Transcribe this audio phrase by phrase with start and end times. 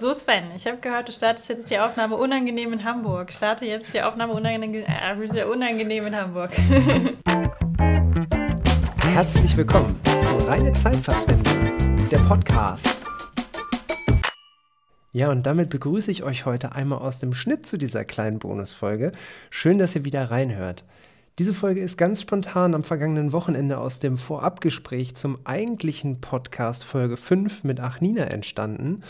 [0.00, 3.30] So, Sven, ich habe gehört, du startest jetzt die Aufnahme unangenehm in Hamburg.
[3.30, 6.50] Starte jetzt die Aufnahme unangenehm, äh, unangenehm in Hamburg.
[9.12, 13.02] Herzlich willkommen zu Reine Zeitverschwendung, der Podcast.
[15.12, 19.12] Ja, und damit begrüße ich euch heute einmal aus dem Schnitt zu dieser kleinen Bonusfolge.
[19.50, 20.86] Schön, dass ihr wieder reinhört.
[21.38, 27.16] Diese Folge ist ganz spontan am vergangenen Wochenende aus dem Vorabgespräch zum eigentlichen Podcast Folge
[27.16, 29.02] 5 mit Achnina entstanden.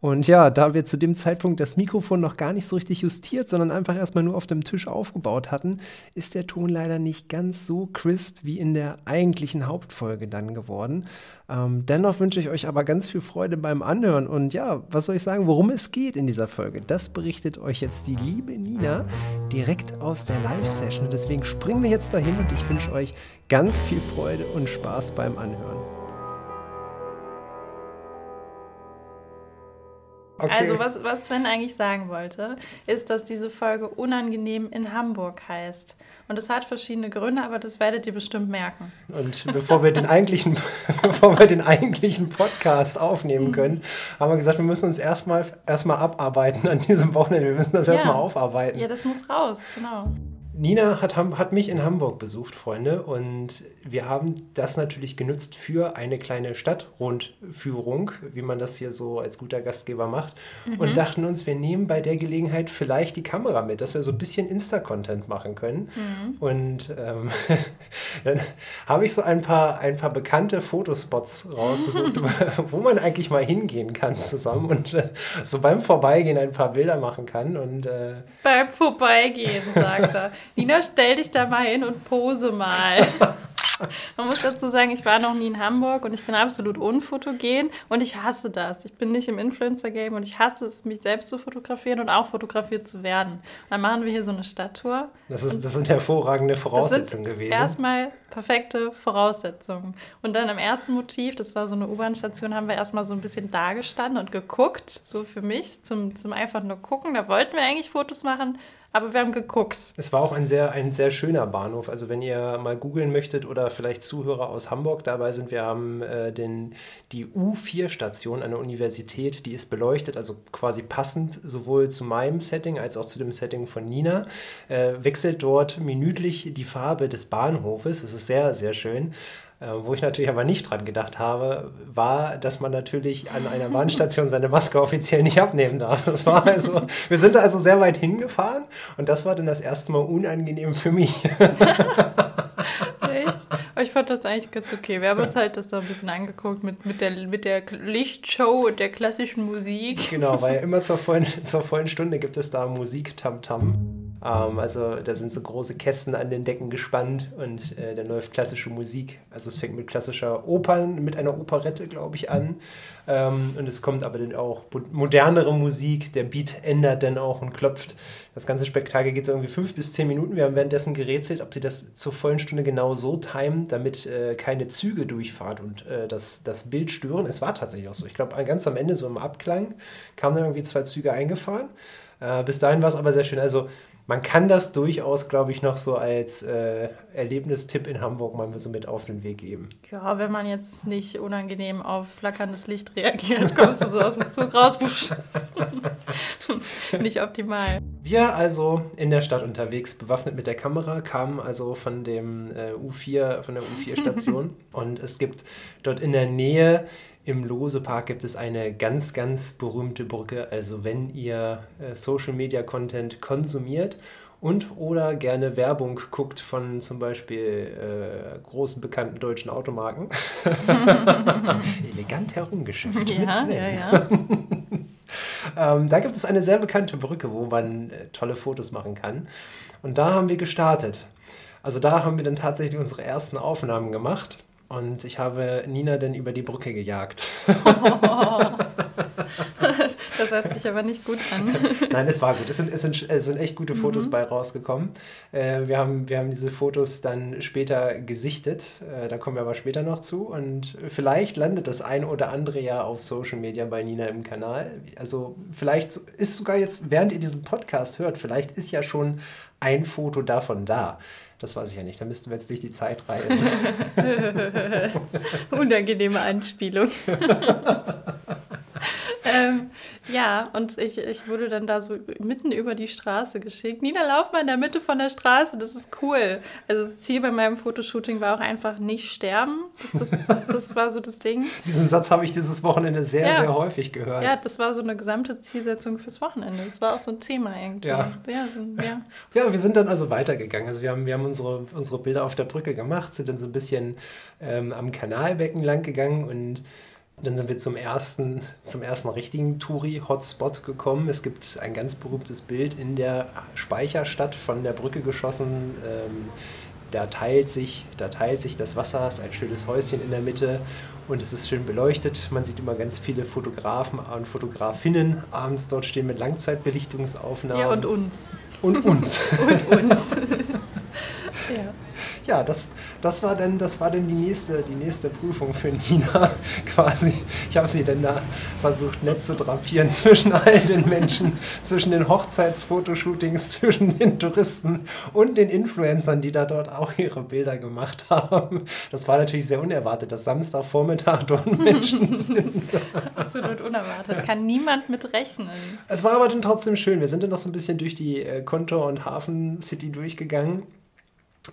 [0.00, 3.48] Und ja, da wir zu dem Zeitpunkt das Mikrofon noch gar nicht so richtig justiert,
[3.48, 5.80] sondern einfach erstmal nur auf dem Tisch aufgebaut hatten,
[6.14, 11.06] ist der Ton leider nicht ganz so crisp wie in der eigentlichen Hauptfolge dann geworden.
[11.48, 14.28] Ähm, dennoch wünsche ich euch aber ganz viel Freude beim Anhören.
[14.28, 16.80] Und ja, was soll ich sagen, worum es geht in dieser Folge?
[16.80, 19.04] Das berichtet euch jetzt die liebe Nina
[19.52, 21.08] direkt aus der Live-Session.
[21.10, 23.14] Deswegen springen wir jetzt dahin und ich wünsche euch
[23.48, 25.97] ganz viel Freude und Spaß beim Anhören.
[30.38, 30.52] Okay.
[30.52, 32.56] Also was, was Sven eigentlich sagen wollte,
[32.86, 35.96] ist, dass diese Folge unangenehm in Hamburg heißt.
[36.28, 38.92] Und es hat verschiedene Gründe, aber das werdet ihr bestimmt merken.
[39.08, 40.58] Und bevor wir den eigentlichen,
[41.02, 43.82] bevor wir den eigentlichen Podcast aufnehmen können,
[44.20, 47.48] haben wir gesagt, wir müssen uns erstmal erstmal abarbeiten an diesem Wochenende.
[47.48, 47.94] Wir müssen das ja.
[47.94, 48.78] erstmal aufarbeiten.
[48.78, 50.12] Ja, das muss raus, genau.
[50.58, 55.94] Nina hat, hat mich in Hamburg besucht, Freunde, und wir haben das natürlich genutzt für
[55.94, 60.34] eine kleine Stadtrundführung, wie man das hier so als guter Gastgeber macht,
[60.66, 60.80] mhm.
[60.80, 64.10] und dachten uns, wir nehmen bei der Gelegenheit vielleicht die Kamera mit, dass wir so
[64.10, 65.90] ein bisschen Insta-Content machen können.
[65.94, 66.36] Mhm.
[66.40, 67.30] Und ähm,
[68.24, 68.40] dann
[68.86, 72.20] habe ich so ein paar, ein paar bekannte Fotospots rausgesucht,
[72.72, 75.10] wo man eigentlich mal hingehen kann zusammen und äh,
[75.44, 77.56] so beim Vorbeigehen ein paar Bilder machen kann.
[77.56, 80.32] Und, äh, beim Vorbeigehen, sagt er.
[80.56, 83.06] Nina, stell dich da mal hin und pose mal.
[84.16, 87.70] Man muss dazu sagen, ich war noch nie in Hamburg und ich bin absolut unfotogen
[87.88, 88.84] und ich hasse das.
[88.84, 92.26] Ich bin nicht im Influencer-Game und ich hasse es, mich selbst zu fotografieren und auch
[92.26, 93.34] fotografiert zu werden.
[93.34, 95.08] Und dann machen wir hier so eine Stadttour.
[95.28, 97.52] Das, ist, das sind hervorragende Voraussetzungen gewesen.
[97.52, 99.94] Erstmal perfekte Voraussetzungen.
[100.22, 103.20] Und dann im ersten Motiv, das war so eine U-Bahn-Station, haben wir erstmal so ein
[103.20, 107.14] bisschen dagestanden und geguckt, so für mich, zum, zum einfach nur gucken.
[107.14, 108.58] Da wollten wir eigentlich Fotos machen,
[108.90, 109.92] aber wir haben geguckt.
[109.96, 111.88] Es war auch ein sehr, ein sehr schöner Bahnhof.
[111.90, 116.00] Also wenn ihr mal googeln möchtet oder vielleicht Zuhörer aus Hamburg dabei sind, wir haben
[116.00, 116.74] äh, den,
[117.12, 122.78] die U4-Station an der Universität, die ist beleuchtet, also quasi passend sowohl zu meinem Setting
[122.78, 124.26] als auch zu dem Setting von Nina.
[124.68, 128.00] Äh, wechselt dort minütlich die Farbe des Bahnhofes.
[128.02, 129.12] Das ist sehr, sehr schön.
[129.60, 133.68] Äh, wo ich natürlich aber nicht dran gedacht habe, war, dass man natürlich an einer
[133.70, 136.04] Bahnstation seine Maske offiziell nicht abnehmen darf.
[136.04, 138.66] Das war also, wir sind also sehr weit hingefahren
[138.98, 141.12] und das war dann das erste Mal unangenehm für mich.
[143.00, 143.46] Echt?
[143.82, 145.00] ich fand das eigentlich ganz okay.
[145.00, 148.66] Wir haben uns halt das da ein bisschen angeguckt mit, mit, der, mit der Lichtshow
[148.68, 150.10] und der klassischen Musik.
[150.10, 153.97] Genau, weil immer zur vollen, zur vollen Stunde gibt es da Musik Tam-Tam.
[154.24, 158.32] Ähm, also da sind so große Kästen an den Decken gespannt und äh, da läuft
[158.32, 159.18] klassische Musik.
[159.30, 162.56] Also es fängt mit klassischer Opern, mit einer Operette, glaube ich, an.
[163.06, 164.62] Ähm, und es kommt aber dann auch
[164.92, 166.12] modernere Musik.
[166.12, 167.94] Der Beat ändert dann auch und klopft.
[168.34, 170.36] Das ganze Spektakel geht so irgendwie fünf bis zehn Minuten.
[170.36, 174.34] Wir haben währenddessen gerätselt, ob sie das zur vollen Stunde genau so timen, damit äh,
[174.34, 177.26] keine Züge durchfahren und äh, das, das Bild stören.
[177.26, 178.06] Es war tatsächlich auch so.
[178.06, 179.74] Ich glaube, ganz am Ende, so im Abklang,
[180.16, 181.68] kamen dann irgendwie zwei Züge eingefahren.
[182.20, 183.38] Äh, bis dahin war es aber sehr schön.
[183.38, 183.68] Also
[184.08, 188.70] man kann das durchaus, glaube ich, noch so als äh, Erlebnistipp in Hamburg mal so
[188.70, 189.68] mit auf den Weg geben.
[189.90, 194.30] Ja, wenn man jetzt nicht unangenehm auf flackerndes Licht reagiert, kommst du so aus dem
[194.30, 194.78] Zug raus.
[197.00, 197.80] nicht optimal.
[198.02, 202.72] Wir also in der Stadt unterwegs, bewaffnet mit der Kamera, kamen also von dem äh,
[202.72, 205.44] U4, von der U4-Station und es gibt
[205.82, 206.86] dort in der Nähe
[207.28, 210.48] im Lose-Park gibt es eine ganz, ganz berühmte Brücke.
[210.50, 213.98] Also wenn ihr äh, Social-Media-Content konsumiert
[214.40, 220.08] und oder gerne Werbung guckt von zum Beispiel äh, großen bekannten deutschen Automarken.
[221.92, 223.52] Elegant herumgeschifft ja, mit Sven.
[223.52, 224.08] Ja, ja.
[225.74, 229.28] ähm, da gibt es eine sehr bekannte Brücke, wo man äh, tolle Fotos machen kann.
[229.82, 231.04] Und da haben wir gestartet.
[231.62, 234.42] Also da haben wir dann tatsächlich unsere ersten Aufnahmen gemacht.
[234.68, 237.24] Und ich habe Nina dann über die Brücke gejagt.
[237.48, 238.40] Oh,
[240.18, 241.56] das hört sich aber nicht gut an.
[241.90, 242.50] Nein, es war gut.
[242.50, 244.10] Es sind, es sind, es sind echt gute Fotos mhm.
[244.10, 244.90] bei rausgekommen.
[245.32, 248.74] Äh, wir, haben, wir haben diese Fotos dann später gesichtet.
[248.82, 250.26] Äh, da kommen wir aber später noch zu.
[250.26, 254.82] Und vielleicht landet das ein oder andere ja auf Social Media bei Nina im Kanal.
[254.96, 259.20] Also vielleicht ist sogar jetzt, während ihr diesen Podcast hört, vielleicht ist ja schon
[259.60, 260.98] ein Foto davon da.
[261.38, 262.00] Das weiß ich ja nicht.
[262.00, 263.38] Da müssten wir jetzt durch die Zeit reisen.
[269.34, 269.70] ähm,
[270.12, 273.82] ja, und ich, ich wurde dann da so mitten über die Straße geschickt.
[273.82, 276.40] Nina, lauf mal in der Mitte von der Straße, das ist cool.
[276.66, 279.64] Also das Ziel bei meinem Fotoshooting war auch einfach nicht sterben.
[279.92, 281.46] Das, das, das, das war so das Ding.
[281.64, 283.40] Diesen Satz habe ich dieses Wochenende sehr, ja.
[283.40, 284.22] sehr häufig gehört.
[284.22, 286.64] Ja, das war so eine gesamte Zielsetzung fürs Wochenende.
[286.64, 287.88] Das war auch so ein Thema irgendwie.
[287.88, 288.48] Ja, ja,
[288.82, 289.02] ja.
[289.34, 290.68] ja wir sind dann also weitergegangen.
[290.68, 293.46] Also wir haben, wir haben unsere, unsere Bilder auf der Brücke gemacht, sind dann so
[293.46, 293.96] ein bisschen
[294.40, 296.62] ähm, am Kanalbecken lang gegangen und
[297.22, 301.08] dann sind wir zum ersten, zum ersten richtigen Touri-Hotspot gekommen.
[301.08, 305.74] Es gibt ein ganz berühmtes Bild in der Speicherstadt von der Brücke geschossen.
[305.84, 306.28] Ähm,
[306.90, 310.20] da, teilt sich, da teilt sich das Wasser, es ist ein schönes Häuschen in der
[310.20, 310.60] Mitte
[311.08, 312.28] und es ist schön beleuchtet.
[312.30, 317.60] Man sieht immer ganz viele Fotografen und Fotografinnen abends dort stehen mit Langzeitbelichtungsaufnahmen.
[317.60, 318.14] Ja, und uns.
[318.62, 319.20] Und uns.
[319.70, 320.16] und uns.
[321.50, 321.72] ja
[322.26, 322.68] ja, das,
[323.00, 326.30] das war dann, das war dann die nächste, die nächste Prüfung für Nina
[326.66, 327.12] quasi.
[327.50, 328.22] Ich habe sie dann da
[328.60, 334.80] versucht, nett zu drapieren zwischen all den Menschen, zwischen den Hochzeitsfotoshootings, zwischen den Touristen
[335.12, 338.64] und den Influencern, die da dort auch ihre Bilder gemacht haben.
[338.90, 342.62] Das war natürlich sehr unerwartet, dass Samstagvormittag dort Menschen sind.
[343.14, 344.24] Absolut unerwartet.
[344.24, 345.48] Kann niemand mit rechnen.
[345.88, 347.00] Es war aber dann trotzdem schön.
[347.00, 350.64] Wir sind dann noch so ein bisschen durch die äh, Kontor- und Hafen-City durchgegangen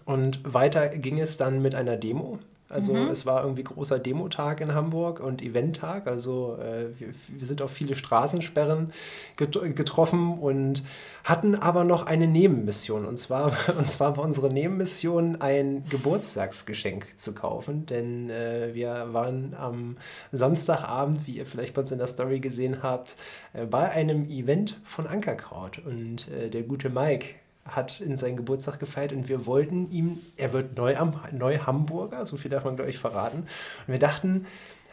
[0.06, 2.40] und weiter ging es dann mit einer Demo.
[2.68, 3.10] Also mhm.
[3.10, 6.08] es war irgendwie großer Demotag in Hamburg und Eventtag.
[6.08, 8.92] Also äh, wir, wir, sind auf viele Straßensperren
[9.38, 10.82] get getroffen und
[11.24, 13.06] hatten aber noch eine Nebenmission.
[13.06, 17.86] Und zwar, und zwar war unsere Nebenmission, ein Geburtstagsgeschenk zu kaufen.
[17.86, 19.98] Denn äh, wir waren am
[20.32, 23.16] Samstagabend, wie ihr vielleicht bei uns in der Story gesehen habt,
[23.54, 25.80] äh, bei einem Event von Ankerkraut.
[25.86, 27.36] Und äh, der gute Mike
[27.68, 30.96] hat in seinen Geburtstag gefeiert und wir wollten ihm, er wird neu,
[31.32, 31.60] neu
[32.24, 33.40] so viel darf man, glaube ich, verraten.
[33.40, 34.46] Und wir dachten,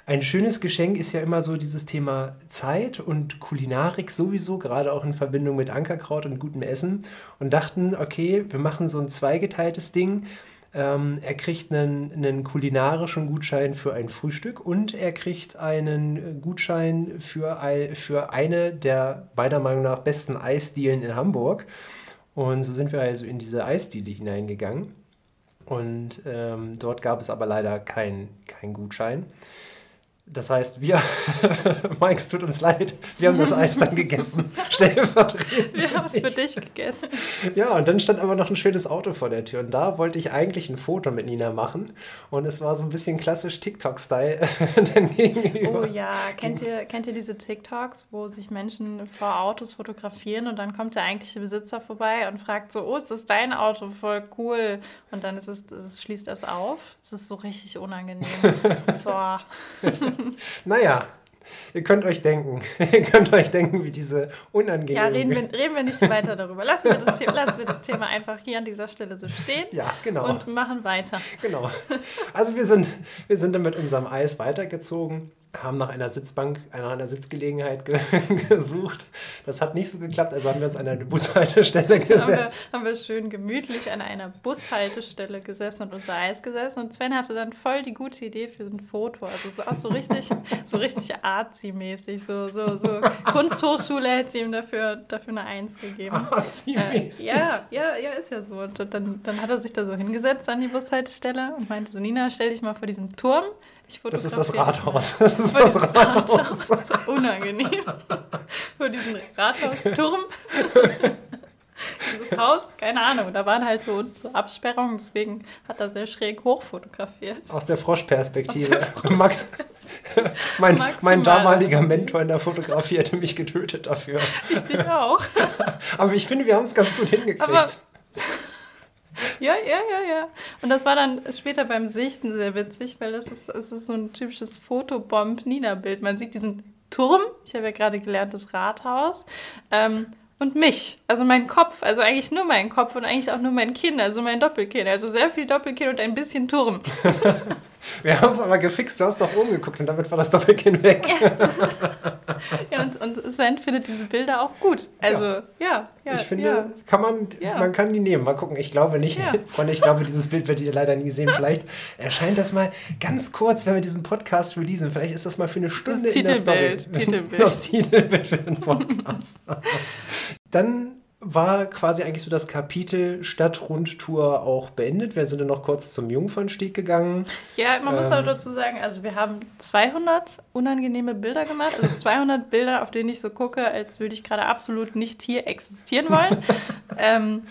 [0.05, 5.05] ein schönes Geschenk ist ja immer so dieses Thema Zeit und Kulinarik sowieso, gerade auch
[5.05, 7.05] in Verbindung mit Ankerkraut und gutem Essen.
[7.39, 10.27] Und dachten, okay, wir machen so ein zweigeteiltes Ding.
[10.75, 17.21] Ähm, er kriegt einen, einen kulinarischen Gutschein für ein Frühstück und er kriegt einen Gutschein
[17.21, 21.67] für, ein, für eine der meiner Meinung nach besten Eisdielen in Hamburg.
[22.35, 24.95] Und so sind wir also in diese Eisdiele hineingegangen.
[25.67, 29.27] Und ähm, dort gab es aber leider keinen kein Gutschein.
[30.27, 31.03] Das heißt, wir,
[32.01, 34.53] Mike, es tut uns leid, wir haben das Eis dann gegessen.
[34.71, 35.77] Stellvertretend.
[35.77, 37.09] Wir haben es für dich gegessen.
[37.57, 39.61] Ja, und dann stand aber noch ein schönes Auto vor der Tür.
[39.61, 41.93] Und da wollte ich eigentlich ein Foto mit Nina machen.
[42.31, 44.41] Und es war so ein bisschen klassisch TikTok-Style.
[45.75, 50.57] oh ja, kennt ihr, kennt ihr diese TikToks, wo sich Menschen vor Autos fotografieren und
[50.57, 53.91] dann kommt der eigentliche Besitzer vorbei und fragt so, oh, ist das dein Auto?
[53.91, 54.79] Voll cool.
[55.11, 56.97] Und dann ist es, es schließt das auf.
[57.03, 58.29] Es ist so richtig unangenehm.
[59.05, 59.41] Boah.
[60.65, 61.07] naja,
[61.75, 64.97] ihr könnt euch denken, ihr könnt euch denken, wie diese unangenehmen...
[64.97, 66.65] Ja, reden wir, reden wir nicht weiter darüber.
[66.65, 69.67] Lassen wir, das Thema, lassen wir das Thema einfach hier an dieser Stelle so stehen.
[69.73, 70.29] Ja, genau.
[70.29, 71.21] Und machen weiter.
[71.41, 71.71] Genau.
[72.33, 72.87] Also wir sind,
[73.27, 78.01] wir sind dann mit unserem Eis weitergezogen haben nach einer Sitzbank, nach einer Sitzgelegenheit ge
[78.49, 79.05] gesucht.
[79.45, 82.23] Das hat nicht so geklappt, also haben wir uns an einer Bushaltestelle gesetzt.
[82.23, 86.81] haben, wir, haben wir schön gemütlich an einer Bushaltestelle gesessen und unser Eis gesessen.
[86.81, 89.27] Und Sven hatte dann voll die gute Idee für ein Foto.
[89.27, 90.31] Also so, auch so richtig,
[90.67, 92.25] so richtig arzi-mäßig.
[92.25, 93.01] So, so, so
[93.31, 96.17] Kunsthochschule hätte ihm dafür, dafür eine Eins gegeben.
[96.31, 97.27] Arzi-mäßig?
[97.27, 98.55] Äh, ja, ja, ja, ist ja so.
[98.55, 102.01] Und dann, dann hat er sich da so hingesetzt an die Bushaltestelle und meinte so,
[102.01, 103.45] Nina, stell dich mal vor diesen Turm
[104.11, 105.17] das ist das Rathaus.
[105.19, 106.69] Das ist das Rathaus.
[106.69, 107.83] Das ist unangenehm.
[108.77, 110.21] Vor diesem Rathausturm.
[112.13, 113.33] Dieses Haus, keine Ahnung.
[113.33, 117.39] Da waren halt so, so Absperrungen, deswegen hat er sehr schräg hochfotografiert.
[117.51, 118.81] Aus der Froschperspektive.
[118.81, 119.45] Frosch Max,
[120.59, 124.21] mein, mein damaliger Mentor in der Fotografie hätte mich getötet dafür.
[124.49, 125.21] Ich dich auch.
[125.99, 127.43] Aber ich finde, wir haben es ganz gut hingekriegt.
[127.43, 127.67] Aber
[129.41, 130.29] ja, ja, ja, ja.
[130.63, 133.93] Und das war dann später beim Sichten sehr witzig, weil das ist, es ist so
[133.93, 136.03] ein typisches Fotobomb-Nina-Bild.
[136.03, 139.25] Man sieht diesen Turm, ich habe ja gerade gelernt, das Rathaus.
[139.71, 140.07] Ähm,
[140.39, 143.75] und mich, also mein Kopf, also eigentlich nur mein Kopf und eigentlich auch nur mein
[143.75, 146.81] Kinn, also mein Doppelkinn, also sehr viel Doppelkinn und ein bisschen Turm.
[148.03, 150.83] Wir haben es aber gefixt, du hast doch oben geguckt und damit war das Doppelkinn
[150.83, 151.07] weg.
[152.71, 154.89] ja, und, und Sven findet diese Bilder auch gut.
[155.01, 155.89] Also, ja, ja.
[156.05, 156.67] ja ich finde, ja.
[156.87, 158.25] kann man, man kann die nehmen.
[158.25, 159.19] Mal gucken, ich glaube nicht.
[159.49, 161.31] Freunde, ich glaube, dieses Bild werdet ihr leider nie sehen.
[161.35, 161.67] Vielleicht
[161.99, 164.91] erscheint das mal ganz kurz, wenn wir diesen Podcast releasen.
[164.91, 166.77] Vielleicht ist das mal für eine Stunde das in der Story.
[166.77, 167.43] Titelbild.
[167.43, 169.39] Das Titelbild für den Podcast.
[170.51, 175.15] Dann war quasi eigentlich so das Kapitel Stadtrundtour auch beendet.
[175.15, 177.27] Wir sind dann noch kurz zum Jungfernstieg gegangen.
[177.57, 182.51] Ja, man muss ähm, dazu sagen, also wir haben 200 unangenehme Bilder gemacht, also 200
[182.51, 186.39] Bilder, auf denen ich so gucke, als würde ich gerade absolut nicht hier existieren wollen.
[186.99, 187.45] ähm,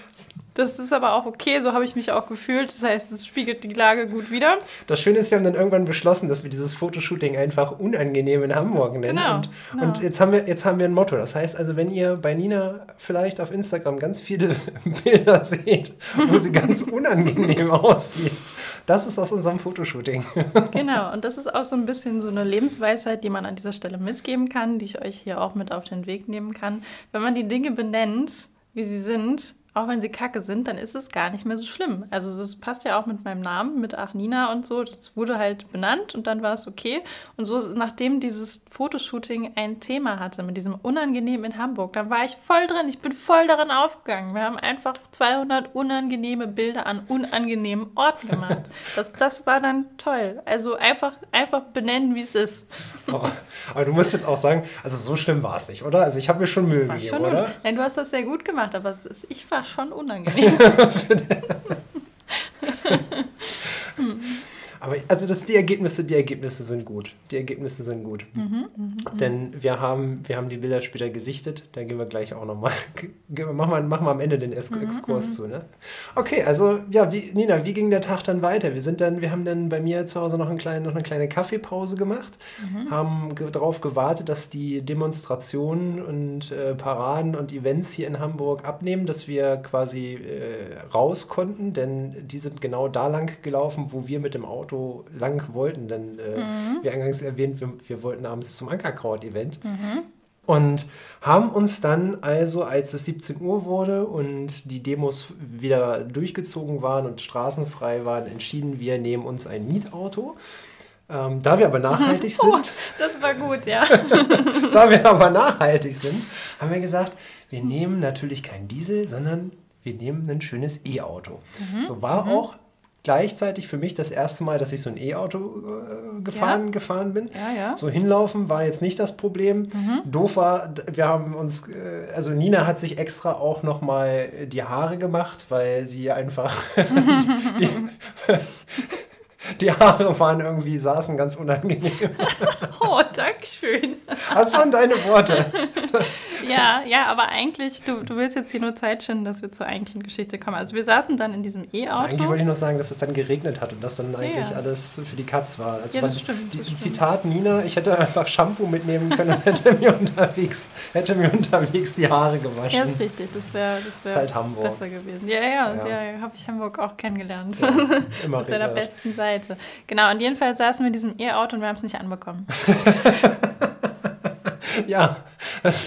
[0.53, 2.69] das ist aber auch okay, so habe ich mich auch gefühlt.
[2.69, 4.57] Das heißt, es spiegelt die Lage gut wieder.
[4.87, 8.53] Das Schöne ist, wir haben dann irgendwann beschlossen, dass wir dieses Fotoshooting einfach unangenehm in
[8.53, 9.17] Hamburg nennen.
[9.17, 9.83] Genau, und, genau.
[9.85, 11.15] und jetzt, haben wir, jetzt haben wir ein Motto.
[11.15, 14.55] Das heißt also, wenn ihr bei Nina vielleicht auf Instagram ganz viele
[15.03, 15.93] Bilder seht,
[16.27, 18.33] wo sie ganz unangenehm aussieht,
[18.85, 20.25] das ist aus unserem Fotoshooting.
[20.71, 23.71] genau, und das ist auch so ein bisschen so eine Lebensweisheit, die man an dieser
[23.71, 26.81] Stelle mitgeben kann, die ich euch hier auch mit auf den Weg nehmen kann.
[27.13, 30.95] Wenn man die Dinge benennt, wie sie sind, auch wenn sie kacke sind, dann ist
[30.95, 32.03] es gar nicht mehr so schlimm.
[32.09, 34.83] Also das passt ja auch mit meinem Namen, mit Achnina und so.
[34.83, 37.01] Das wurde halt benannt und dann war es okay.
[37.37, 42.25] Und so, nachdem dieses Fotoshooting ein Thema hatte mit diesem Unangenehm in Hamburg, dann war
[42.25, 42.89] ich voll drin.
[42.89, 44.35] Ich bin voll darin aufgegangen.
[44.35, 48.61] Wir haben einfach 200 unangenehme Bilder an unangenehmen Orten gemacht.
[48.95, 50.41] Das, das war dann toll.
[50.45, 52.65] Also einfach, einfach benennen, wie es ist.
[53.11, 53.21] Oh,
[53.73, 56.01] aber du musst jetzt auch sagen, also so schlimm war es nicht, oder?
[56.01, 57.53] Also ich habe mir schon Mühe gegeben, oder?
[57.63, 60.57] Nein, du hast das sehr gut gemacht, aber es ist, ich war schon unangenehm.
[64.81, 67.13] Aber also das, die Ergebnisse, die Ergebnisse sind gut.
[67.29, 68.25] Die Ergebnisse sind gut.
[68.33, 71.63] Mhm, mh, Denn wir haben, wir haben die Bilder später gesichtet.
[71.73, 72.71] Da gehen wir gleich auch nochmal.
[73.29, 75.33] Machen wir, machen wir am Ende den es mhm, Exkurs mhm.
[75.33, 75.47] zu.
[75.47, 75.61] Ne?
[76.15, 78.73] Okay, also ja, wie, Nina, wie ging der Tag dann weiter?
[78.73, 81.03] Wir sind dann, wir haben dann bei mir zu Hause noch, einen kleinen, noch eine
[81.03, 82.89] kleine Kaffeepause gemacht, mhm.
[82.89, 88.67] haben ge darauf gewartet, dass die Demonstrationen und äh, Paraden und Events hier in Hamburg
[88.67, 94.07] abnehmen, dass wir quasi äh, raus konnten, denn die sind genau da lang gelaufen, wo
[94.07, 95.87] wir mit dem Auto Auto lang wollten.
[95.87, 96.79] Denn, äh, mhm.
[96.81, 99.63] wie eingangs erwähnt, wir, wir wollten abends zum Ankerkraut-Event.
[99.63, 100.03] Mhm.
[100.45, 100.85] Und
[101.21, 107.05] haben uns dann also, als es 17 Uhr wurde und die Demos wieder durchgezogen waren
[107.05, 110.35] und straßenfrei waren, entschieden, wir nehmen uns ein Mietauto.
[111.09, 112.71] Ähm, da wir aber nachhaltig oh, sind.
[112.97, 113.85] das war gut, ja.
[114.73, 116.23] da wir aber nachhaltig sind,
[116.59, 117.13] haben wir gesagt,
[117.49, 119.51] wir nehmen natürlich kein Diesel, sondern
[119.83, 121.39] wir nehmen ein schönes E-Auto.
[121.59, 121.83] Mhm.
[121.85, 122.31] So war mhm.
[122.31, 122.55] auch
[123.03, 126.71] gleichzeitig für mich das erste Mal, dass ich so ein E-Auto äh, gefahren, ja.
[126.71, 127.29] gefahren bin.
[127.33, 127.77] Ja, ja.
[127.77, 129.69] So hinlaufen war jetzt nicht das Problem.
[129.73, 130.01] Mhm.
[130.05, 134.97] Doof war, wir haben uns, äh, also Nina hat sich extra auch nochmal die Haare
[134.97, 136.53] gemacht, weil sie einfach
[137.59, 137.69] die, die,
[139.59, 141.91] die Haare waren irgendwie, saßen ganz unangenehm.
[142.81, 143.97] oh, Dankeschön.
[144.33, 145.51] Was waren deine Worte?
[146.47, 149.65] ja, ja, aber eigentlich, du, du willst jetzt hier nur Zeit schinden, dass wir zur
[149.65, 150.57] eigentlichen Geschichte kommen.
[150.57, 152.05] Also wir saßen dann in diesem E-Auto.
[152.05, 154.55] Eigentlich wollte ich nur sagen, dass es dann geregnet hat und das dann eigentlich ja.
[154.55, 155.79] alles für die Katz war.
[155.81, 156.53] Also ja, das stimmt.
[156.53, 156.81] Die, das stimmt.
[156.81, 161.95] Zitat Nina, ich hätte einfach Shampoo mitnehmen können und hätte mir unterwegs, hätte mir unterwegs
[161.95, 162.77] die Haare gewaschen.
[162.77, 163.29] Ja, ist richtig.
[163.33, 165.27] Das wäre das wär halt besser gewesen.
[165.27, 166.03] Ja, ja, ja.
[166.03, 167.55] ja habe ich Hamburg auch kennengelernt.
[167.59, 167.69] Ja,
[168.25, 169.57] immer Mit seiner besten Seite.
[169.87, 172.47] Genau, und jedenfalls saßen wir in diesem E-Auto und wir haben es nicht anbekommen.
[174.87, 175.17] ja,
[175.63, 175.85] das,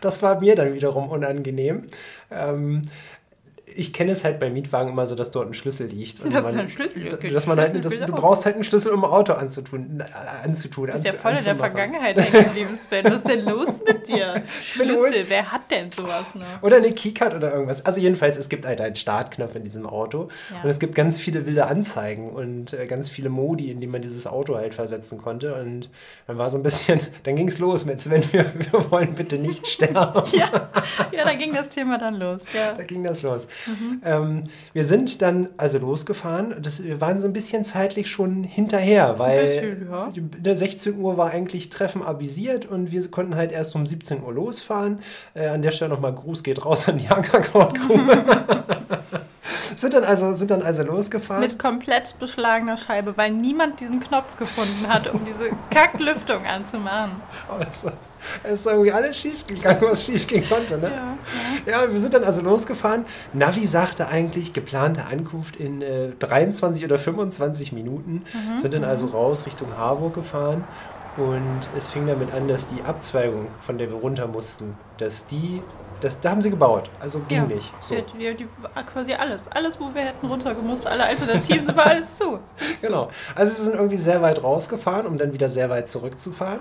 [0.00, 1.86] das war mir dann wiederum unangenehm.
[2.30, 2.90] Ähm,
[3.74, 6.20] ich kenne es halt bei Mietwagen immer so, dass dort ein Schlüssel liegt.
[6.20, 7.12] Und das man, ein Schlüssel.
[7.12, 7.30] Okay.
[7.30, 10.00] Dass man halt, dass, du brauchst halt einen Schlüssel, um ein Auto anzutun.
[10.00, 10.04] Äh,
[10.44, 13.04] anzutun du bist ja voll in der Vergangenheit hängen geblieben, Sven.
[13.04, 14.42] Was ist denn los mit dir?
[14.62, 16.62] Schlüssel, wer hat denn sowas noch?
[16.62, 17.84] Oder eine Keycard oder irgendwas.
[17.84, 20.28] Also jedenfalls, es gibt halt einen Startknopf in diesem Auto.
[20.50, 20.62] Ja.
[20.62, 24.00] Und es gibt ganz viele wilde Anzeigen und äh, ganz viele Modi, in die man
[24.00, 25.54] dieses Auto halt versetzen konnte.
[25.56, 25.90] Und
[26.28, 29.38] dann war so ein bisschen, dann ging es los mit Sven, wir, wir wollen bitte
[29.38, 30.22] nicht sterben.
[30.32, 30.70] ja.
[31.10, 32.42] ja, da ging das Thema dann los.
[32.54, 32.74] Ja.
[32.74, 33.48] Da ging das los.
[33.66, 34.02] Mhm.
[34.04, 36.54] Ähm, wir sind dann also losgefahren.
[36.60, 39.42] Das, wir waren so ein bisschen zeitlich schon hinterher, weil
[40.12, 40.56] bisschen, ja.
[40.56, 45.00] 16 Uhr war eigentlich Treffen avisiert und wir konnten halt erst um 17 Uhr losfahren.
[45.34, 48.24] Äh, an der Stelle nochmal Gruß geht raus an die Ankerkrautgrube.
[49.76, 51.42] sind, dann also, sind dann also losgefahren.
[51.42, 57.20] Mit komplett beschlagener Scheibe, weil niemand diesen Knopf gefunden hat, um diese Kacklüftung anzumachen.
[57.58, 57.84] Das
[58.42, 60.78] es ist irgendwie alles schief gegangen, was schief gehen konnte.
[60.78, 60.90] Ne?
[61.66, 61.92] Ja, ja.
[61.92, 63.06] wir sind dann also losgefahren.
[63.32, 68.24] Navi sagte eigentlich geplante Ankunft in äh, 23 oder 25 Minuten.
[68.32, 68.60] Mhm.
[68.60, 70.64] Sind dann also raus Richtung Harburg gefahren.
[71.16, 75.62] Und es fing damit an, dass die Abzweigung, von der wir runter mussten, dass die,
[76.02, 76.90] das, da haben sie gebaut.
[77.00, 77.72] Also ging ja, nicht.
[77.80, 77.94] So.
[77.94, 78.48] Die, die, die,
[78.84, 79.48] quasi alles.
[79.48, 82.38] Alles, wo wir hätten runtergemusst, alle Alternativen, war alles zu.
[82.60, 83.06] Alles genau.
[83.06, 83.12] Zu.
[83.34, 86.60] Also wir sind irgendwie sehr weit rausgefahren, um dann wieder sehr weit zurückzufahren.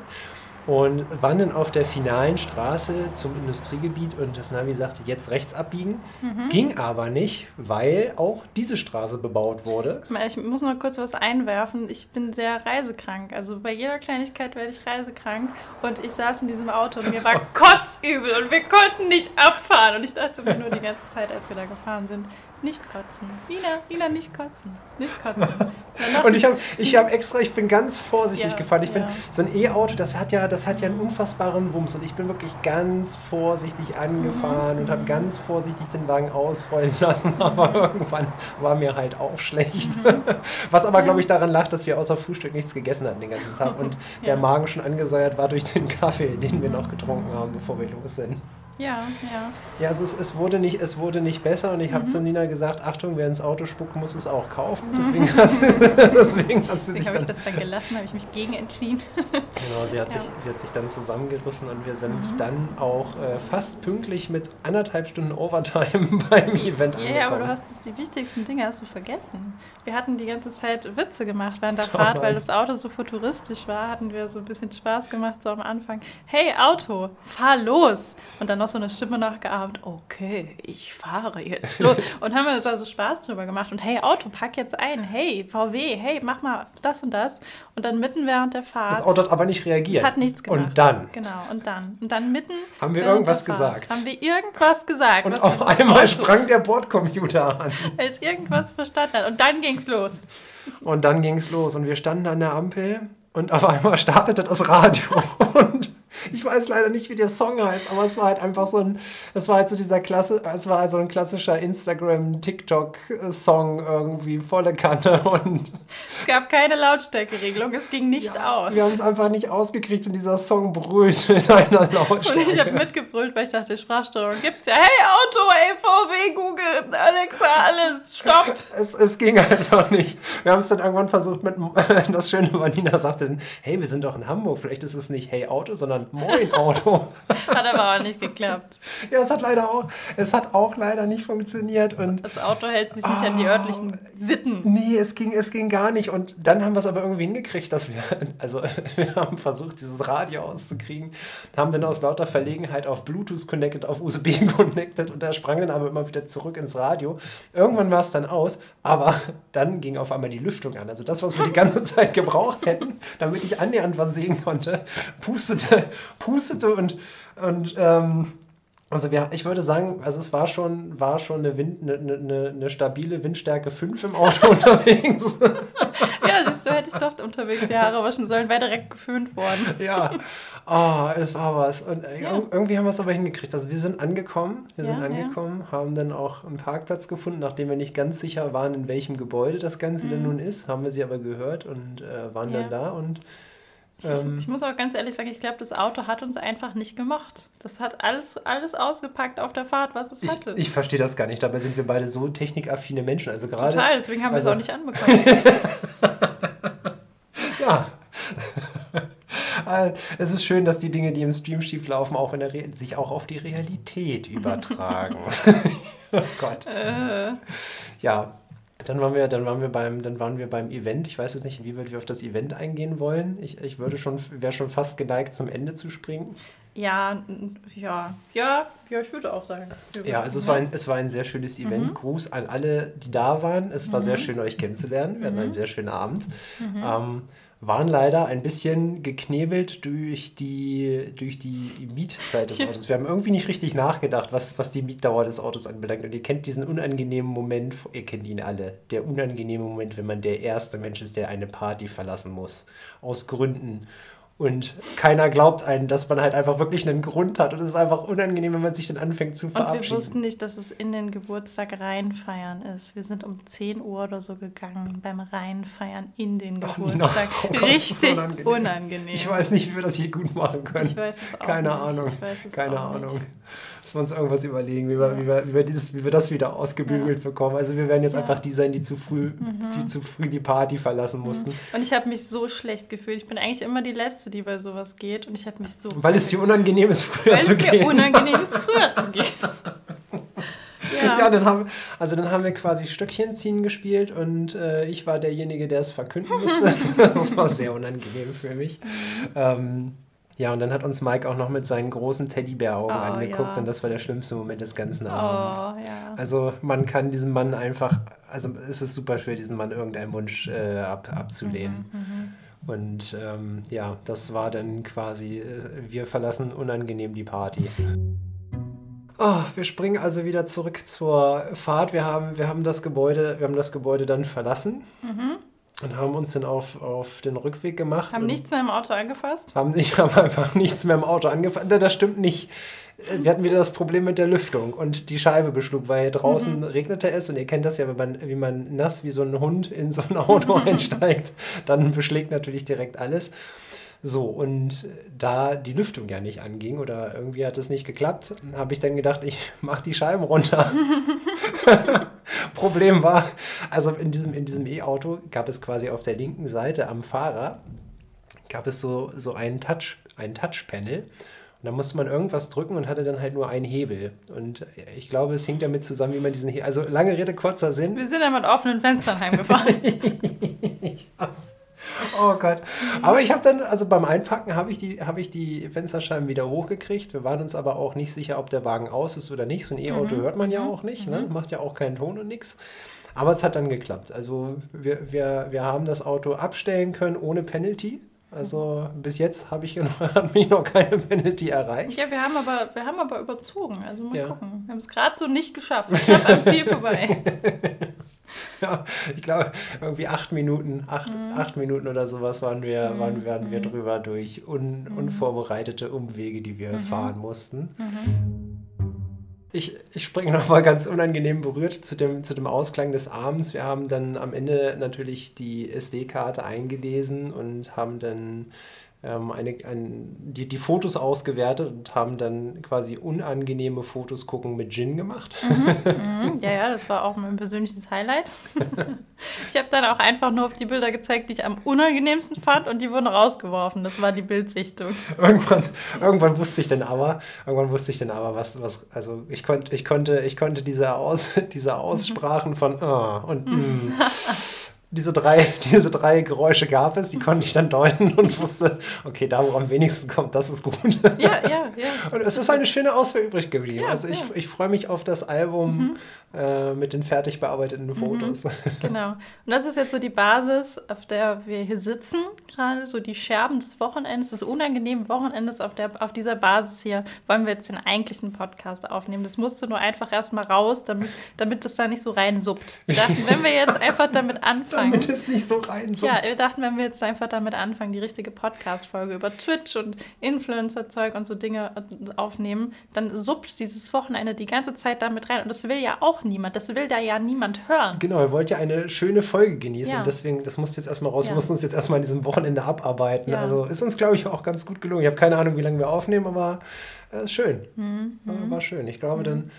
[0.67, 5.53] Und waren dann auf der finalen Straße zum Industriegebiet und das Navi sagte, jetzt rechts
[5.53, 6.01] abbiegen.
[6.21, 6.49] Mhm.
[6.49, 10.03] Ging aber nicht, weil auch diese Straße bebaut wurde.
[10.25, 11.89] Ich muss noch kurz was einwerfen.
[11.89, 13.33] Ich bin sehr reisekrank.
[13.33, 15.51] Also bei jeder Kleinigkeit werde ich reisekrank.
[15.81, 19.97] Und ich saß in diesem Auto und mir war kotzübel und wir konnten nicht abfahren.
[19.97, 22.25] Und ich dachte mir nur die ganze Zeit, als wir da gefahren sind,
[22.65, 23.29] nicht kotzen.
[23.47, 24.71] Nina, Nina, nicht kotzen.
[24.99, 25.47] Nicht kotzen.
[26.25, 28.83] Und ich habe ich hab extra, ich bin ganz vorsichtig Ja, gefahren.
[28.83, 29.09] Ich bin ja.
[29.31, 32.27] so ein E-Auto, das hat ja, das hat ja einen unfassbaren Wumms und ich bin
[32.27, 35.05] wirklich ganz vorsichtig angefahren und habe Mhm.
[35.05, 38.27] ganz vorsichtig den Wagen ausrollen lassen, aber irgendwann
[38.59, 39.95] war mir halt auch schlecht.
[40.03, 40.21] Mhm.
[40.71, 43.55] Was aber, glaube ich, daran lag, dass wir außer Frühstück nichts gegessen hatten den ganzen
[43.55, 44.35] Tag und der Ja.
[44.35, 48.15] Magen schon angesäuert war durch den Kaffee, den wir noch getrunken haben, bevor wir los
[48.15, 48.41] sind.
[48.77, 49.49] Ja, ja.
[49.79, 52.09] Ja, also es, es, wurde nicht, es wurde nicht besser und ich habe Mhm.
[52.09, 54.87] zu Nina gesagt, Achtung, wer ins Auto spuckt, muss es auch kaufen.
[54.97, 55.59] Deswegen hat sie,
[56.13, 59.01] deswegen hat sie Deswegen sich habe ich das dann gelassen, habe ich mich gegen entschieden.
[59.15, 60.19] genau, sie hat, Ja.
[60.21, 62.37] sich, sie hat sich dann zusammengerissen und wir sind Mhm.
[62.37, 67.15] dann auch äh, fast pünktlich mit anderthalb Stunden Overtime beim Event Ja, angekommen.
[67.15, 69.53] ja, aber du hast das, die wichtigsten Dinge hast du vergessen.
[69.85, 73.67] Wir hatten die ganze Zeit Witze gemacht während der Fahrt, weil das Auto so futuristisch
[73.67, 76.01] war, hatten wir so ein bisschen Spaß gemacht so am Anfang.
[76.25, 78.15] Hey Auto, fahr los!
[78.39, 81.95] Und dann noch so eine Stimme nachgeahmt, okay, ich fahre jetzt los.
[82.19, 83.71] Und haben wir da so Spaß drüber gemacht.
[83.71, 85.03] Und hey Auto, pack jetzt ein.
[85.03, 87.39] Hey VW, hey, mach mal das und das.
[87.75, 88.93] Und dann mitten während der Fahrt.
[88.97, 90.03] das Auto hat aber nicht reagiert.
[90.03, 90.65] Es hat nichts gemacht.
[90.69, 91.97] Und dann Genau, und dann.
[92.01, 92.53] Und dann mitten.
[92.81, 93.91] Haben wir irgendwas Fahrt gesagt.
[93.91, 95.25] Haben wir irgendwas gesagt.
[95.27, 97.71] und auf einmal Auto- sprang der Bordcomputer an.
[97.97, 99.27] weil es irgendwas verstanden hat.
[99.27, 100.23] Und dann ging's los.
[100.81, 103.01] Und dann ging es los und wir standen an der Ampel
[103.33, 105.03] und auf einmal startete das Radio
[105.53, 105.93] und
[106.33, 108.99] ich weiß leider nicht, wie der Song heißt, aber es war halt einfach so ein,
[109.33, 115.21] es war halt so dieser Klasse, es war also ein klassischer Instagram-TikTok-Song irgendwie volle Kanne
[115.23, 115.71] und
[116.21, 118.75] Es gab keine Lautstärkeregelung, es ging nicht aus.
[118.75, 121.91] wir haben es einfach nicht ausgekriegt und dieser Song brüllte in einer und
[122.21, 122.71] ich habe Lautstärke.
[122.71, 124.73] mitgebrüllt, weil ich dachte, Sprachsteuerung gibt's ja.
[124.75, 128.55] Hey Auto, hey VW, Google, Alexa, alles, stopp.
[128.77, 130.17] Es, es ging einfach nicht.
[130.43, 131.55] Wir haben es dann irgendwann versucht mit,
[132.11, 135.31] das Schöne war, Nina sagte hey, wir sind doch in Hamburg, vielleicht ist es nicht
[135.31, 137.07] Hey Auto, sondern Moin Auto.
[137.47, 138.79] Hat aber auch nicht geklappt.
[139.11, 142.93] Ja, es hat leider auch, es hat auch leider nicht funktioniert und Das Auto hält
[142.93, 143.49] sich nicht an die Oh.
[143.49, 144.61] örtlichen Sitten.
[144.63, 147.71] nee, es ging, es ging gar nicht und dann haben wir es aber irgendwie hingekriegt,
[147.73, 148.01] dass wir,
[148.37, 148.63] also
[148.95, 151.11] wir haben versucht, dieses Radio auszukriegen,
[151.57, 155.71] haben dann aus lauter Verlegenheit auf Bluetooth connected, auf USB connected und er sprang dann
[155.71, 157.17] aber immer wieder zurück ins Radio.
[157.53, 160.89] Irgendwann war es dann aus, aber dann ging auf einmal die Lüftung an.
[160.89, 164.85] Also das, was wir die ganze Zeit gebraucht hätten, damit ich annähernd was sehen konnte,
[165.21, 165.83] pustete,
[166.19, 166.97] pustete und,
[167.41, 168.33] und ähm,
[168.89, 172.49] also wir, ich würde sagen, also es war schon, war schon eine, Wind, eine, eine,
[172.55, 175.39] eine stabile Windstärke 5 im Auto unterwegs.
[176.25, 179.75] Ja, siehst du, hätte ich doch unterwegs die Haare waschen sollen, wäre direkt geföhnt worden.
[179.79, 180.11] ja,
[180.67, 181.81] oh, es war was.
[181.81, 182.41] Und äh, Ja.
[182.51, 183.53] irgendwie haben wir es aber hingekriegt.
[183.53, 185.23] Also wir sind angekommen, wir sind Ja, ja.
[185.23, 189.17] angekommen, haben dann auch einen Parkplatz gefunden, nachdem wir nicht ganz sicher waren, in welchem
[189.17, 192.53] Gebäude das Ganze denn nun ist, haben wir sie aber gehört und äh, waren Mhm.
[192.55, 192.61] Ja.
[192.61, 193.19] dann da und
[193.97, 194.37] Ich, Ähm.
[194.39, 197.47] ich muss auch ganz ehrlich sagen, ich glaube, das Auto hat uns einfach nicht gemocht.
[197.59, 200.53] Das hat alles, alles ausgepackt auf der Fahrt, was es hatte.
[200.57, 201.41] ich verstehe das gar nicht.
[201.41, 203.31] Dabei sind wir beide so technikaffine Menschen.
[203.31, 205.25] Also gerade Total, deswegen haben wir also- es auch nicht anbekommen.
[207.59, 207.87] Ja.
[210.19, 212.69] Es ist schön, dass die Dinge, die im Stream schief laufen, auch in der Re
[212.73, 215.17] sich auch auf die Realität übertragen.
[216.11, 216.67] oh Gott.
[216.67, 217.31] äh,
[218.01, 218.35] Ja.
[218.85, 221.07] Dann waren wir, dann waren wir beim, dann waren wir beim Event.
[221.07, 223.37] Ich weiß jetzt nicht, inwieweit wir auf das Event eingehen wollen.
[223.41, 226.35] Ich, ich würde schon, wäre schon fast geneigt, zum Ende zu springen.
[226.75, 227.23] ja,
[227.73, 229.71] ja, ja, ja, ich würde auch sagen.
[230.03, 231.93] Ja, also es war ein, es war ein sehr schönes Event.
[231.95, 233.71] Gruß an alle, die da waren.
[233.71, 235.19] Es war sehr schön, euch kennenzulernen.
[235.19, 236.25] Wir hatten einen sehr schönen Abend.
[236.61, 237.23] Ähm,
[237.67, 242.87] waren leider ein bisschen geknebelt durch die, durch die Mietzeit des Autos.
[242.87, 246.03] Wir haben irgendwie nicht richtig nachgedacht, was, was die Mietdauer des Autos anbelangt.
[246.03, 250.21] Und ihr kennt diesen unangenehmen Moment, ihr kennt ihn alle, der unangenehme Moment, wenn man
[250.21, 252.65] der erste Mensch ist, der eine Party verlassen muss.
[253.01, 253.87] Aus Gründen.
[254.37, 257.53] Und keiner glaubt einen, dass man halt einfach wirklich einen Grund hat.
[257.53, 259.95] Und es ist einfach unangenehm, wenn man sich dann anfängt zu Und wir verabschieden.
[259.95, 262.97] wussten nicht, dass es in den Geburtstag reinfeiern ist.
[262.97, 267.29] Wir sind um 10 Uhr oder so gegangen beim Reinfeiern in den Geburtstag.
[267.43, 268.47] Oh Gott, das ist Richtig unangenehm.
[268.47, 269.15] unangenehm.
[269.15, 270.89] Ich weiß nicht, wie wir das hier gut machen können.
[270.89, 271.79] Ich weiß es auch Keine nicht.
[271.79, 272.11] Ahnung.
[272.51, 273.25] Keine auch nicht.
[273.85, 276.31] Müssen wir uns irgendwas überlegen, wie wir, wie wir, wie wir, dieses, wie wir das
[276.31, 277.55] wieder ausgebügelt bekommen.
[277.55, 278.21] Also wir werden jetzt Ja.
[278.23, 278.29] Mhm.
[278.29, 279.29] einfach die sein, die zu früh,
[279.77, 281.53] die zu früh die Party verlassen mussten.
[281.71, 283.17] Und ich habe mich so schlecht gefühlt.
[283.17, 285.27] Ich bin eigentlich immer die Letzte, die bei sowas geht.
[285.27, 285.89] Und ich habe mich so.
[285.97, 287.85] Weil es dir unangenehm ist, früher weil zu es mir gehen.
[287.87, 289.25] unangenehm ist, früher zu gehen.
[291.03, 291.19] Ja.
[291.19, 291.67] Ja, dann haben,
[291.99, 295.91] also dann haben wir quasi Stöckchen ziehen gespielt und äh, ich war derjenige, der es
[295.91, 296.73] verkünden musste.
[296.97, 298.79] das war sehr unangenehm für mich.
[299.35, 299.93] Ähm,
[300.37, 303.55] Ja, und dann hat uns Mike auch noch mit seinen großen Teddybär-Augen Oh, angeguckt ja.
[303.57, 305.85] und das war der schlimmste Moment des ganzen Oh, Abends.
[305.87, 306.13] ja.
[306.17, 310.47] Also man kann diesem Mann einfach, also es ist super schwer, diesem Mann irgendeinen Wunsch
[310.49, 311.85] äh, ab, abzulehnen.
[311.93, 317.69] Mhm, Und ähm, ja, das war dann quasi, äh, wir verlassen unangenehm die Party.
[319.17, 321.93] Oh, wir springen also wieder zurück zur Fahrt.
[321.93, 324.83] Wir haben, wir haben das Gebäude, wir haben das Gebäude dann verlassen
[325.81, 328.13] und haben uns dann auf, auf den Rückweg gemacht.
[328.13, 329.55] Haben nichts mehr im Auto angefasst?
[329.55, 331.69] haben nicht, haben einfach nichts mehr im Auto angefangen.
[331.69, 332.49] Das stimmt nicht.
[333.19, 337.11] Wir hatten wieder das Problem mit der Lüftung und die Scheibe beschlug, weil draußen regnete
[337.11, 339.69] es und ihr kennt das ja, wenn man, wie man nass wie so ein Hund
[339.69, 341.33] in so ein Auto einsteigt,
[341.65, 343.31] dann beschlägt natürlich direkt alles.
[344.01, 348.73] So, und da die Lüftung ja nicht anging oder irgendwie hat es nicht geklappt, habe
[348.73, 350.71] ich dann gedacht, ich mache die Scheiben runter.
[352.53, 353.29] Problem war,
[353.69, 357.61] also in diesem in diesem E-Auto gab es quasi auf der linken Seite am Fahrer
[358.49, 360.99] gab es so, so einen Touch, ein Touchpanel.
[360.99, 364.13] Und da musste man irgendwas drücken und hatte dann halt nur einen Hebel.
[364.33, 366.63] Und ich glaube, es hing damit zusammen, wie man diesen Hebel.
[366.63, 367.97] Also lange Rede, kurzer Sinn.
[367.97, 369.75] Wir sind ja mit offenen Fenstern heimgefahren.
[372.21, 372.61] Oh Gott.
[373.01, 376.49] Aber ich habe dann, also beim Einpacken habe ich, die, habe ich die Fensterscheiben wieder
[376.49, 377.13] hochgekriegt.
[377.13, 379.65] Wir waren uns aber auch nicht sicher, ob der Wagen aus ist oder nicht.
[379.65, 381.25] So ein E-Auto hört man ja auch nicht, ne?
[381.29, 382.57] macht ja auch keinen Ton und nichts.
[383.13, 384.11] Aber es hat dann geklappt.
[384.11, 388.01] Also wir, wir, wir haben das Auto abstellen können ohne Penalty.
[388.31, 391.97] Also bis jetzt habe ich noch, mich noch keine Penalty erreicht.
[391.97, 393.77] ja, wir haben aber, wir haben aber überzogen.
[393.87, 394.27] Also mal Ja.
[394.27, 394.63] gucken.
[394.65, 395.89] Wir haben es gerade so nicht geschafft.
[395.93, 397.21] Knapp am Ziel vorbei.
[398.61, 398.85] Ja,
[399.15, 401.33] ich glaube, irgendwie acht Minuten, acht, Mhm.
[401.37, 404.97] acht Minuten oder sowas waren wir, waren, waren wir drüber durch un, Mhm.
[404.97, 407.69] unvorbereitete Umwege, die wir fahren mussten.
[409.51, 413.53] Ich, ich springe nochmal ganz unangenehm berührt zu dem, zu dem Ausklang des Abends.
[413.53, 418.47] Wir haben dann am Ende natürlich die SD-Karte eingelesen und haben dann
[419.05, 424.71] ähm, eine, ein, die, die Fotos ausgewertet und haben dann quasi unangenehme Fotos gucken mit
[424.73, 425.35] Gin gemacht.
[425.43, 428.31] Mhm, ja, ja, das war auch mein persönliches Highlight.
[429.47, 432.67] ich habe dann auch einfach nur auf die Bilder gezeigt, die ich am unangenehmsten fand
[432.67, 433.83] und die wurden rausgeworfen.
[433.83, 434.95] Das war die Bildsichtung.
[435.17, 435.63] irgendwann,
[436.01, 439.75] irgendwann wusste ich dann aber, irgendwann wusste ich dann aber, was, was, also ich konnte,
[439.75, 443.93] ich konnte, ich konnte diese, Aus, diese Aussprachen von ah und mm,
[444.95, 449.27] diese drei, diese drei Geräusche gab es, die konnte ich dann deuten und wusste, okay,
[449.27, 450.77] da wo am wenigsten kommt, das ist gut.
[451.19, 452.11] Ja, ja, ja.
[452.11, 453.83] Und es ist eine schöne Auswahl übrig geblieben.
[453.83, 454.25] Ja, also ich, ja.
[454.33, 455.97] ich freue mich auf das Album
[456.35, 458.43] äh, mit den fertig bearbeiteten Fotos.
[458.81, 459.11] Genau.
[459.11, 462.19] Und das ist jetzt so die Basis, auf der wir hier sitzen,
[462.53, 465.61] gerade so die Scherben des Wochenendes, des unangenehmen Wochenendes.
[465.61, 469.23] Auf, der, auf dieser Basis hier wollen wir jetzt den eigentlichen Podcast aufnehmen.
[469.23, 472.79] Das musst du nur einfach erstmal raus, damit, damit das da nicht so reinsuppt.
[472.85, 474.84] Wir dachten, wenn wir jetzt einfach damit anfangen.
[474.91, 475.93] Damit es nicht so rein.
[475.95, 479.97] Ja, wir dachten, wenn wir jetzt einfach damit anfangen, die richtige Podcast-Folge über Twitch und
[480.21, 481.71] Influencer-Zeug und so Dinge
[482.15, 485.41] aufnehmen, dann suppt dieses Wochenende die ganze Zeit damit rein.
[485.41, 486.55] Und das will ja auch niemand.
[486.55, 487.97] Das will da ja niemand hören.
[487.99, 489.93] Genau, ihr wollt ja eine schöne Folge genießen.
[489.93, 489.97] Ja.
[489.99, 491.25] Und deswegen, das musst du jetzt erstmal raus.
[491.25, 491.31] Ja.
[491.31, 493.31] Wir mussten uns jetzt erstmal an diesem Wochenende abarbeiten.
[493.31, 493.39] Ja.
[493.39, 495.01] Also ist uns, glaube ich, auch ganz gut gelungen.
[495.01, 496.59] Ich habe keine Ahnung, wie lange wir aufnehmen, aber
[497.11, 497.67] äh, ist schön.
[498.25, 498.87] War, war schön.
[498.87, 499.51] Ich glaube, dann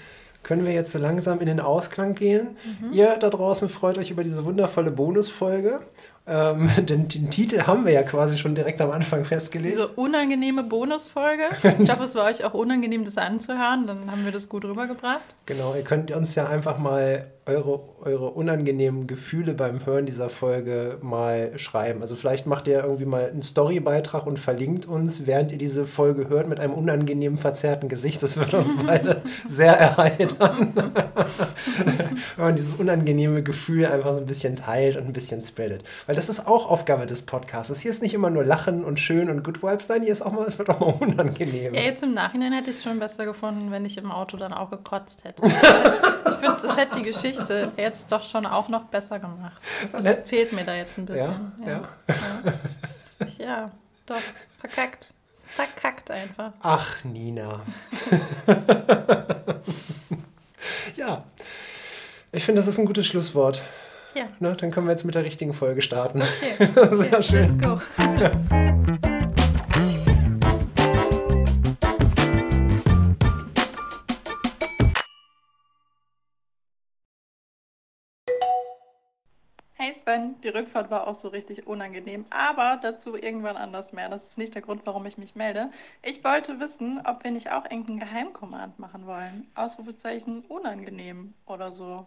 [0.47, 2.57] können wir jetzt so langsam in den Ausklang gehen.
[2.93, 5.81] Ihr da draußen freut euch über diese wundervolle Bonusfolge.
[6.29, 9.75] Ähm, den, den Titel haben wir ja quasi schon direkt am Anfang festgelegt.
[9.75, 11.45] Diese unangenehme Bonusfolge.
[11.79, 13.87] Ich hoffe, es war euch auch unangenehm, das anzuhören.
[13.87, 15.37] Dann haben wir das gut rübergebracht.
[15.45, 20.99] Genau, ihr könnt uns ja einfach mal eure, eure unangenehmen Gefühle beim Hören dieser Folge
[21.01, 22.03] mal schreiben.
[22.03, 26.29] Also vielleicht macht ihr irgendwie mal einen Storybeitrag und verlinkt uns, während ihr diese Folge
[26.29, 28.23] hört, mit einem unangenehmen, verzerrten Gesicht.
[28.23, 30.73] Das wird uns beide sehr erheitern.
[32.35, 35.85] Wenn man dieses unangenehme Gefühl einfach so ein bisschen teilt und ein bisschen spreadet.
[36.07, 37.81] Weil das ist auch Aufgabe des Podcasts.
[37.81, 40.33] Hier ist nicht immer nur Lachen und schön und Good Vibes, nein, hier ist auch
[40.33, 41.75] mal, es wird auch mal unangenehm.
[41.75, 44.53] Ja, jetzt im Nachhinein hätte ich es schon besser gefunden, wenn ich im Auto dann
[44.53, 45.45] auch gekotzt hätte.
[45.47, 49.61] Ich finde, das hätte die Geschichte jetzt doch schon auch noch besser gemacht.
[49.93, 50.23] Das Ne?
[50.25, 51.53] fehlt mir da jetzt ein bisschen.
[51.65, 51.89] Ja, ja.
[52.09, 53.25] ja.
[53.27, 53.71] Ich, ja,
[54.07, 54.17] doch,
[54.59, 55.13] verkackt.
[55.49, 56.53] Verkackt einfach.
[56.61, 57.61] Ach, Nina.
[60.97, 61.21] ja.
[62.33, 63.63] Ich finde, das ist ein gutes Schlusswort.
[64.17, 66.23] Ja, Ne, dann können wir jetzt mit der richtigen Folge starten.
[66.23, 66.57] okay.
[66.75, 67.45] Sehr okay schön.
[67.51, 67.79] Let's go.
[79.79, 84.09] Hey Sven, die Rückfahrt war auch so richtig unangenehm, aber dazu irgendwann anders mehr.
[84.09, 85.71] Das ist nicht der Grund, warum ich mich melde.
[86.03, 89.47] Ich wollte wissen, ob wir nicht auch irgendeinen Geheimcommand machen wollen.
[89.55, 92.07] Ausrufezeichen unangenehm oder so.